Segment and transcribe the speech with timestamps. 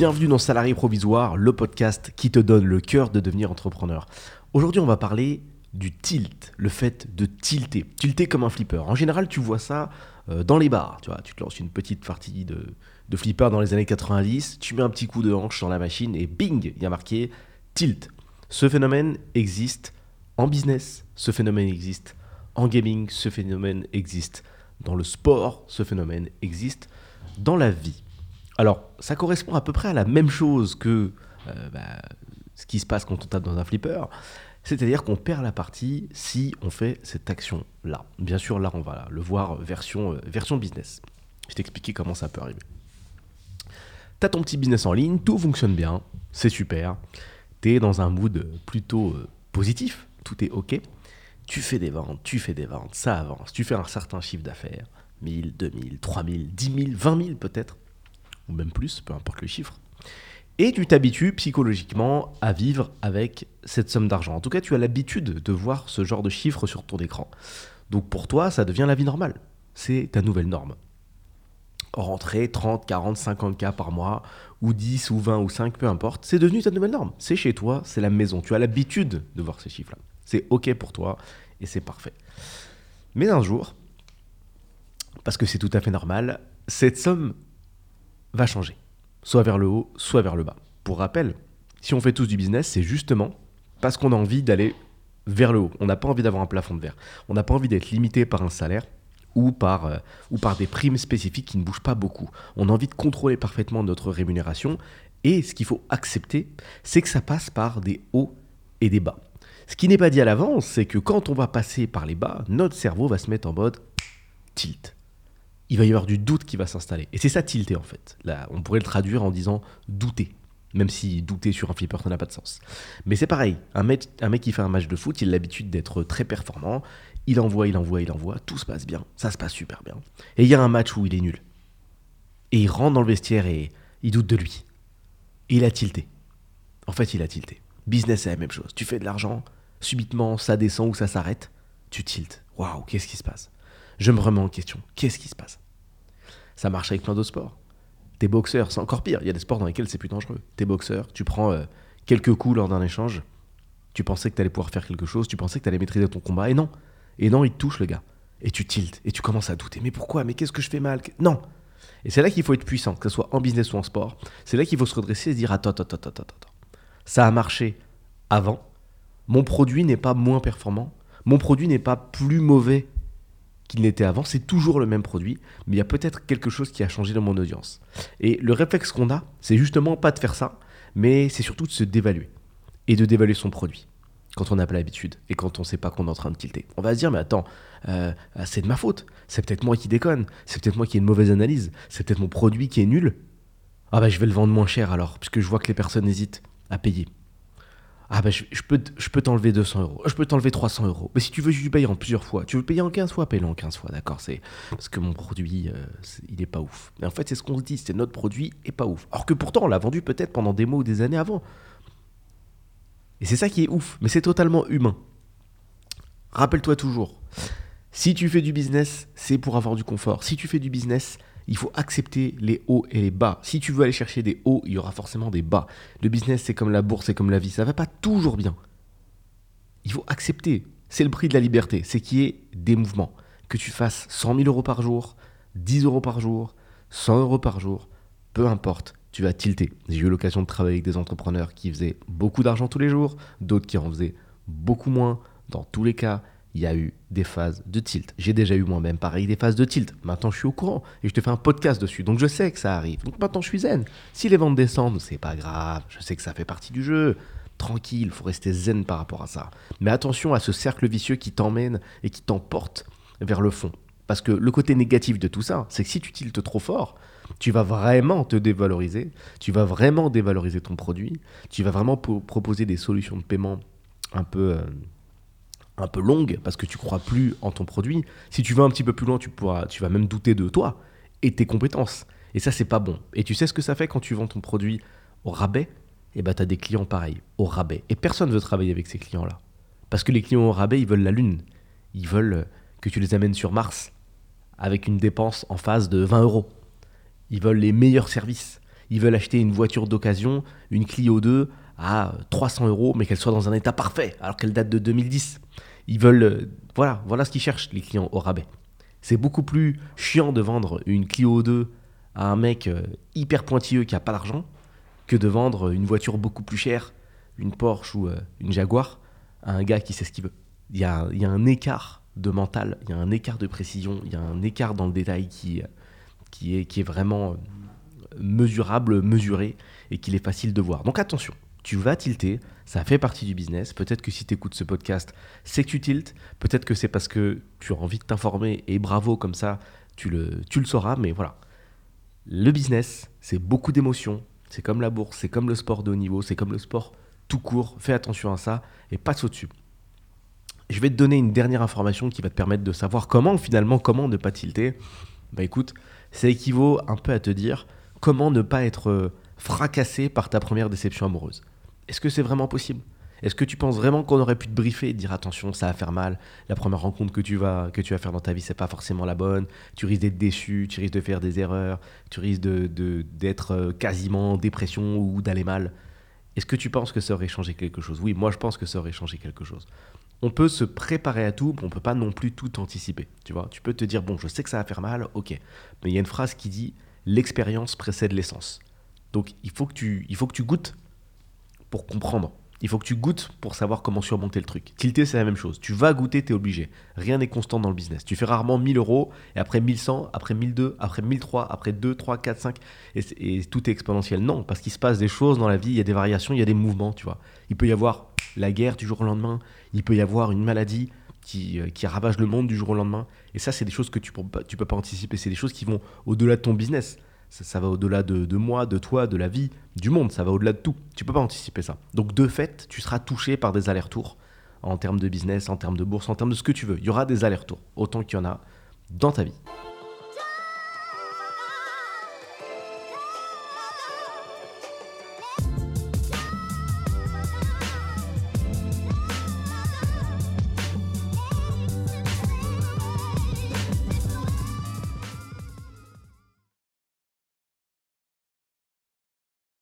[0.00, 4.06] Bienvenue dans Salarié Provisoire, le podcast qui te donne le cœur de devenir entrepreneur.
[4.54, 5.42] Aujourd'hui, on va parler
[5.74, 7.84] du tilt, le fait de tilter.
[7.96, 8.78] Tilter comme un flipper.
[8.78, 9.90] En général, tu vois ça
[10.30, 11.00] euh, dans les bars.
[11.02, 12.74] Tu vois, tu te lances une petite partie de,
[13.10, 15.78] de flipper dans les années 90, tu mets un petit coup de hanche dans la
[15.78, 17.30] machine et bing, il y a marqué
[17.74, 18.08] tilt.
[18.48, 19.92] Ce phénomène existe
[20.38, 22.16] en business, ce phénomène existe
[22.54, 24.44] en gaming, ce phénomène existe
[24.80, 26.88] dans le sport, ce phénomène existe
[27.36, 28.02] dans la vie.
[28.60, 31.12] Alors, ça correspond à peu près à la même chose que
[31.48, 32.02] euh, bah,
[32.54, 34.04] ce qui se passe quand on tape dans un flipper.
[34.64, 38.04] C'est-à-dire qu'on perd la partie si on fait cette action-là.
[38.18, 41.00] Bien sûr, là, on va le voir version, euh, business.
[41.48, 42.60] Je t'expliquer comment ça peut arriver.
[44.20, 46.98] Tu as ton petit business en ligne, tout fonctionne bien, c'est super.
[47.62, 50.78] Tu es dans un mood plutôt euh, positif, tout est OK.
[51.46, 53.54] Tu fais des ventes, tu fais des ventes, ça avance.
[53.54, 54.84] Tu fais un certain chiffre d'affaires,
[55.22, 57.78] 1000, 2000, 3000, 10 000, 20 000 peut-être,
[58.50, 59.78] ou même plus, peu importe le chiffre.
[60.58, 64.34] Et tu t'habitues psychologiquement à vivre avec cette somme d'argent.
[64.34, 67.30] En tout cas, tu as l'habitude de voir ce genre de chiffres sur ton écran.
[67.88, 69.34] Donc pour toi, ça devient la vie normale.
[69.74, 70.74] C'est ta nouvelle norme.
[71.94, 74.22] Rentrer 30, 40, 50 k par mois,
[74.60, 77.12] ou 10, ou 20, ou 5, peu importe, c'est devenu ta nouvelle norme.
[77.18, 78.42] C'est chez toi, c'est la maison.
[78.42, 79.98] Tu as l'habitude de voir ces chiffres-là.
[80.24, 81.16] C'est OK pour toi
[81.60, 82.12] et c'est parfait.
[83.14, 83.74] Mais un jour,
[85.24, 87.34] parce que c'est tout à fait normal, cette somme
[88.32, 88.76] va changer
[89.22, 90.56] soit vers le haut, soit vers le bas.
[90.84, 91.34] Pour rappel,
[91.80, 93.34] si on fait tous du business, c'est justement
[93.80, 94.74] parce qu'on a envie d'aller
[95.26, 95.70] vers le haut.
[95.80, 96.96] On n'a pas envie d'avoir un plafond de verre.
[97.28, 98.86] On n'a pas envie d'être limité par un salaire
[99.34, 99.96] ou par, euh,
[100.30, 102.30] ou par des primes spécifiques qui ne bougent pas beaucoup.
[102.56, 104.78] On a envie de contrôler parfaitement notre rémunération
[105.22, 106.48] et ce qu'il faut accepter,
[106.82, 108.34] c'est que ça passe par des hauts
[108.80, 109.18] et des bas.
[109.66, 112.16] Ce qui n'est pas dit à l'avance, c'est que quand on va passer par les
[112.16, 113.76] bas, notre cerveau va se mettre en mode
[114.54, 114.96] tilt
[115.70, 117.08] il va y avoir du doute qui va s'installer.
[117.12, 118.18] Et c'est ça tilter en fait.
[118.24, 120.34] Là, on pourrait le traduire en disant douter.
[120.74, 122.60] Même si douter sur un flipper, ça n'a pas de sens.
[123.06, 125.32] Mais c'est pareil, un mec, un mec qui fait un match de foot, il a
[125.32, 126.82] l'habitude d'être très performant.
[127.26, 129.04] Il envoie, il envoie, il envoie, tout se passe bien.
[129.16, 129.96] Ça se passe super bien.
[130.36, 131.42] Et il y a un match où il est nul.
[132.52, 133.70] Et il rentre dans le vestiaire et
[134.02, 134.64] il doute de lui.
[135.48, 136.08] Et il a tilté.
[136.86, 137.62] En fait, il a tilté.
[137.86, 138.70] Business, c'est la même chose.
[138.74, 139.44] Tu fais de l'argent,
[139.80, 141.50] subitement, ça descend ou ça s'arrête,
[141.90, 142.42] tu tiltes.
[142.56, 143.50] Waouh, qu'est-ce qui se passe?
[144.00, 144.80] Je me remets en question.
[144.96, 145.60] Qu'est-ce qui se passe?
[146.56, 147.58] Ça marche avec plein d'autres sports.
[148.18, 149.18] T'es boxeur, c'est encore pire.
[149.20, 150.40] Il y a des sports dans lesquels c'est plus dangereux.
[150.56, 151.64] T'es boxeur, tu prends euh,
[152.06, 153.22] quelques coups lors d'un échange.
[153.92, 156.48] Tu pensais que t'allais pouvoir faire quelque chose, tu pensais que t'allais maîtriser ton combat,
[156.48, 156.70] et non.
[157.18, 158.02] Et non, il te touche, le gars.
[158.40, 159.80] Et tu tiltes, et tu commences à douter.
[159.82, 160.24] Mais pourquoi?
[160.24, 161.02] Mais qu'est-ce que je fais mal?
[161.18, 161.42] Non
[162.06, 164.16] Et c'est là qu'il faut être puissant, que ce soit en business ou en sport.
[164.46, 166.52] C'est là qu'il faut se redresser et se dire Attends, attends, attends, attends, attends.
[167.04, 167.78] Ça a marché
[168.30, 168.66] avant.
[169.28, 170.94] Mon produit n'est pas moins performant.
[171.26, 172.88] Mon produit n'est pas plus mauvais
[173.70, 174.24] qu'il n'était avant.
[174.24, 177.14] C'est toujours le même produit, mais il y a peut-être quelque chose qui a changé
[177.14, 177.80] dans mon audience.
[178.18, 180.58] Et le réflexe qu'on a, c'est justement pas de faire ça,
[180.96, 182.28] mais c'est surtout de se dévaluer
[182.88, 183.86] et de dévaluer son produit
[184.36, 186.30] quand on n'a pas l'habitude et quand on ne sait pas qu'on est en train
[186.30, 186.66] de tilter.
[186.76, 187.44] On va se dire, mais attends,
[187.88, 188.12] euh,
[188.44, 191.06] c'est de ma faute, c'est peut-être moi qui déconne, c'est peut-être moi qui ai une
[191.06, 193.16] mauvaise analyse, c'est peut-être mon produit qui est nul.
[193.92, 196.08] Ah bah je vais le vendre moins cher alors, puisque je vois que les personnes
[196.08, 197.06] hésitent à payer.
[198.12, 201.12] Ah bah je, peux, je peux t'enlever 200 euros, je peux t'enlever 300 euros.
[201.14, 202.44] Mais si tu veux, je paye en plusieurs fois.
[202.44, 204.40] Tu veux payer en 15 fois, paye-le en 15 fois, d'accord C'est
[204.70, 205.86] parce que mon produit, euh,
[206.28, 206.92] il est pas ouf.
[207.00, 209.06] Mais en fait, c'est ce qu'on se dit, c'est notre produit est pas ouf.
[209.12, 211.40] Alors que pourtant, on l'a vendu peut-être pendant des mois ou des années avant.
[213.20, 214.96] Et c'est ça qui est ouf, mais c'est totalement humain.
[216.32, 217.20] Rappelle-toi toujours,
[217.92, 220.24] si tu fais du business, c'est pour avoir du confort.
[220.24, 221.18] Si tu fais du business,
[221.50, 223.40] il faut accepter les hauts et les bas.
[223.42, 225.66] Si tu veux aller chercher des hauts, il y aura forcément des bas.
[226.00, 228.54] Le business, c'est comme la bourse, c'est comme la vie, ça va pas toujours bien.
[229.84, 230.64] Il faut accepter.
[230.88, 233.12] C'est le prix de la liberté, c'est qu'il y ait des mouvements.
[233.48, 235.16] Que tu fasses 100 000 euros par jour,
[235.56, 236.54] 10 euros par jour,
[236.90, 237.88] 100 euros par jour,
[238.32, 239.72] peu importe, tu vas tilter.
[239.88, 243.16] J'ai eu l'occasion de travailler avec des entrepreneurs qui faisaient beaucoup d'argent tous les jours,
[243.40, 244.14] d'autres qui en faisaient
[244.46, 245.18] beaucoup moins.
[245.48, 246.22] Dans tous les cas,
[246.54, 248.14] il y a eu des phases de tilt.
[248.18, 249.94] J'ai déjà eu moi-même pareil des phases de tilt.
[250.02, 252.02] Maintenant, je suis au courant et je te fais un podcast dessus.
[252.02, 253.02] Donc, je sais que ça arrive.
[253.04, 253.84] Donc, maintenant, je suis zen.
[254.12, 255.82] Si les ventes descendent, c'est pas grave.
[255.88, 257.16] Je sais que ça fait partie du jeu.
[257.58, 259.50] Tranquille, il faut rester zen par rapport à ça.
[259.80, 262.86] Mais attention à ce cercle vicieux qui t'emmène et qui t'emporte
[263.20, 263.72] vers le fond.
[264.06, 266.96] Parce que le côté négatif de tout ça, c'est que si tu tiltes trop fort,
[267.38, 272.66] tu vas vraiment te dévaloriser, tu vas vraiment dévaloriser ton produit, tu vas vraiment proposer
[272.66, 273.60] des solutions de paiement
[274.12, 274.62] un peu, euh,
[275.82, 278.04] un peu longue parce que tu crois plus en ton produit.
[278.30, 280.48] Si tu vas un petit peu plus loin, tu, pourras, tu vas même douter de
[280.48, 280.80] toi
[281.22, 282.06] et tes compétences.
[282.34, 282.98] Et ça, c'est pas bon.
[283.14, 284.80] Et tu sais ce que ça fait quand tu vends ton produit
[285.24, 285.68] au rabais?
[286.14, 287.84] Eh ben, tu as des clients pareils, au rabais.
[287.88, 289.38] Et personne ne veut travailler avec ces clients-là.
[289.90, 291.42] Parce que les clients au rabais, ils veulent la Lune.
[291.94, 292.46] Ils veulent
[292.80, 293.92] que tu les amènes sur Mars
[294.58, 296.48] avec une dépense en phase de 20 euros.
[297.30, 298.60] Ils veulent les meilleurs services.
[298.90, 301.48] Ils veulent acheter une voiture d'occasion, une Clio 2
[301.78, 305.40] à 300 euros, mais qu'elle soit dans un état parfait, alors qu'elle date de 2010.
[305.86, 308.46] Ils veulent, euh, voilà, voilà ce qu'ils cherchent les clients au rabais.
[309.02, 311.70] C'est beaucoup plus chiant de vendre une Clio 2
[312.14, 312.82] à un mec euh,
[313.14, 314.44] hyper pointilleux qui a pas d'argent
[315.06, 316.92] que de vendre une voiture beaucoup plus chère,
[317.38, 319.00] une Porsche ou euh, une Jaguar,
[319.42, 320.32] à un gars qui sait ce qu'il veut.
[320.72, 324.12] Il y a, un écart de mental, il y a un écart de précision, il
[324.12, 325.62] y a un écart dans le détail qui,
[326.30, 327.36] qui, est, qui est vraiment
[328.18, 329.56] mesurable, mesuré
[329.90, 330.84] et qu'il est facile de voir.
[330.84, 333.72] Donc attention, tu vas tilter, ça fait partie du business.
[333.72, 335.14] Peut-être que si tu écoutes ce podcast,
[335.44, 336.14] c'est que tu tiltes.
[336.38, 339.58] Peut-être que c'est parce que tu as envie de t'informer et bravo, comme ça,
[339.96, 340.96] tu le, sauras.
[340.96, 341.36] Mais voilà,
[342.26, 344.22] le business, c'est beaucoup d'émotions.
[344.48, 346.92] C'est comme la bourse, c'est comme le sport de haut niveau, c'est comme le sport
[347.28, 347.76] tout court.
[347.78, 349.48] Fais attention à ça et passe au-dessus.
[350.68, 353.78] Je vais te donner une dernière information qui va te permettre de savoir comment finalement,
[353.78, 354.78] comment ne pas tilter.
[355.32, 355.74] Bah écoute,
[356.12, 357.66] ça équivaut un peu à te dire
[358.00, 361.42] comment ne pas être euh, fracassé par ta première déception amoureuse.
[361.90, 362.82] Est-ce que c'est vraiment possible?
[363.22, 365.72] Est-ce que tu penses vraiment qu'on aurait pu te briefer et dire attention, ça va
[365.72, 368.40] faire mal, la première rencontre que tu vas, que tu vas faire dans ta vie,
[368.40, 371.80] c'est pas forcément la bonne, tu risques d'être déçu, tu risques de faire des erreurs,
[372.08, 375.72] tu risques de, d'être euh, quasiment en dépression ou d'aller mal
[376.36, 378.00] Est-ce que tu penses que ça aurait changé quelque chose?
[378.00, 379.66] Oui, moi je pense que ça aurait changé quelque chose.
[380.22, 383.08] On peut se préparer à tout, mais on peut pas non plus tout anticiper.
[383.24, 385.30] Tu vois, tu peux te dire bon, je sais que ça va faire mal, ok.
[385.82, 386.72] Mais il y a une phrase qui dit
[387.04, 388.60] l'expérience précède l'essence.
[389.12, 390.76] Donc il faut que tu, il faut que tu goûtes
[391.70, 392.32] pour comprendre.
[392.62, 394.74] Il faut que tu goûtes pour savoir comment surmonter le truc.
[394.76, 395.58] Tilter, c'est la même chose.
[395.60, 396.68] Tu vas goûter, tu es obligé.
[396.94, 398.04] Rien n'est constant dans le business.
[398.04, 402.18] Tu fais rarement 1000 euros, et après 1100, après 1002, après 1003, après 2, 3,
[402.18, 402.56] 4, 5,
[402.96, 404.20] et, tout est exponentiel.
[404.20, 406.34] Non, parce qu'il se passe des choses dans la vie, il y a des variations,
[406.34, 407.18] il y a des mouvements, tu vois.
[407.48, 409.38] Il peut y avoir la guerre du jour au lendemain,
[409.72, 410.90] il peut y avoir une maladie
[411.22, 413.06] qui, euh, qui ravage le monde du jour au lendemain.
[413.32, 415.16] Et ça, c'est des choses que tu ne peux pas anticiper.
[415.16, 416.98] C'est des choses qui vont au-delà de ton business
[417.30, 420.52] ça, va au-delà de, moi, de toi, de la vie, du monde, ça va au-delà
[420.52, 420.74] de tout.
[420.96, 421.76] Tu peux pas anticiper ça.
[421.94, 424.16] Donc de fait, tu seras touché par des allers-retours
[424.62, 426.78] en termes de business, en termes de bourse, en termes de ce que tu veux.
[426.78, 428.40] Il y aura des allers-retours, autant qu'il y en a
[428.90, 429.32] dans ta vie.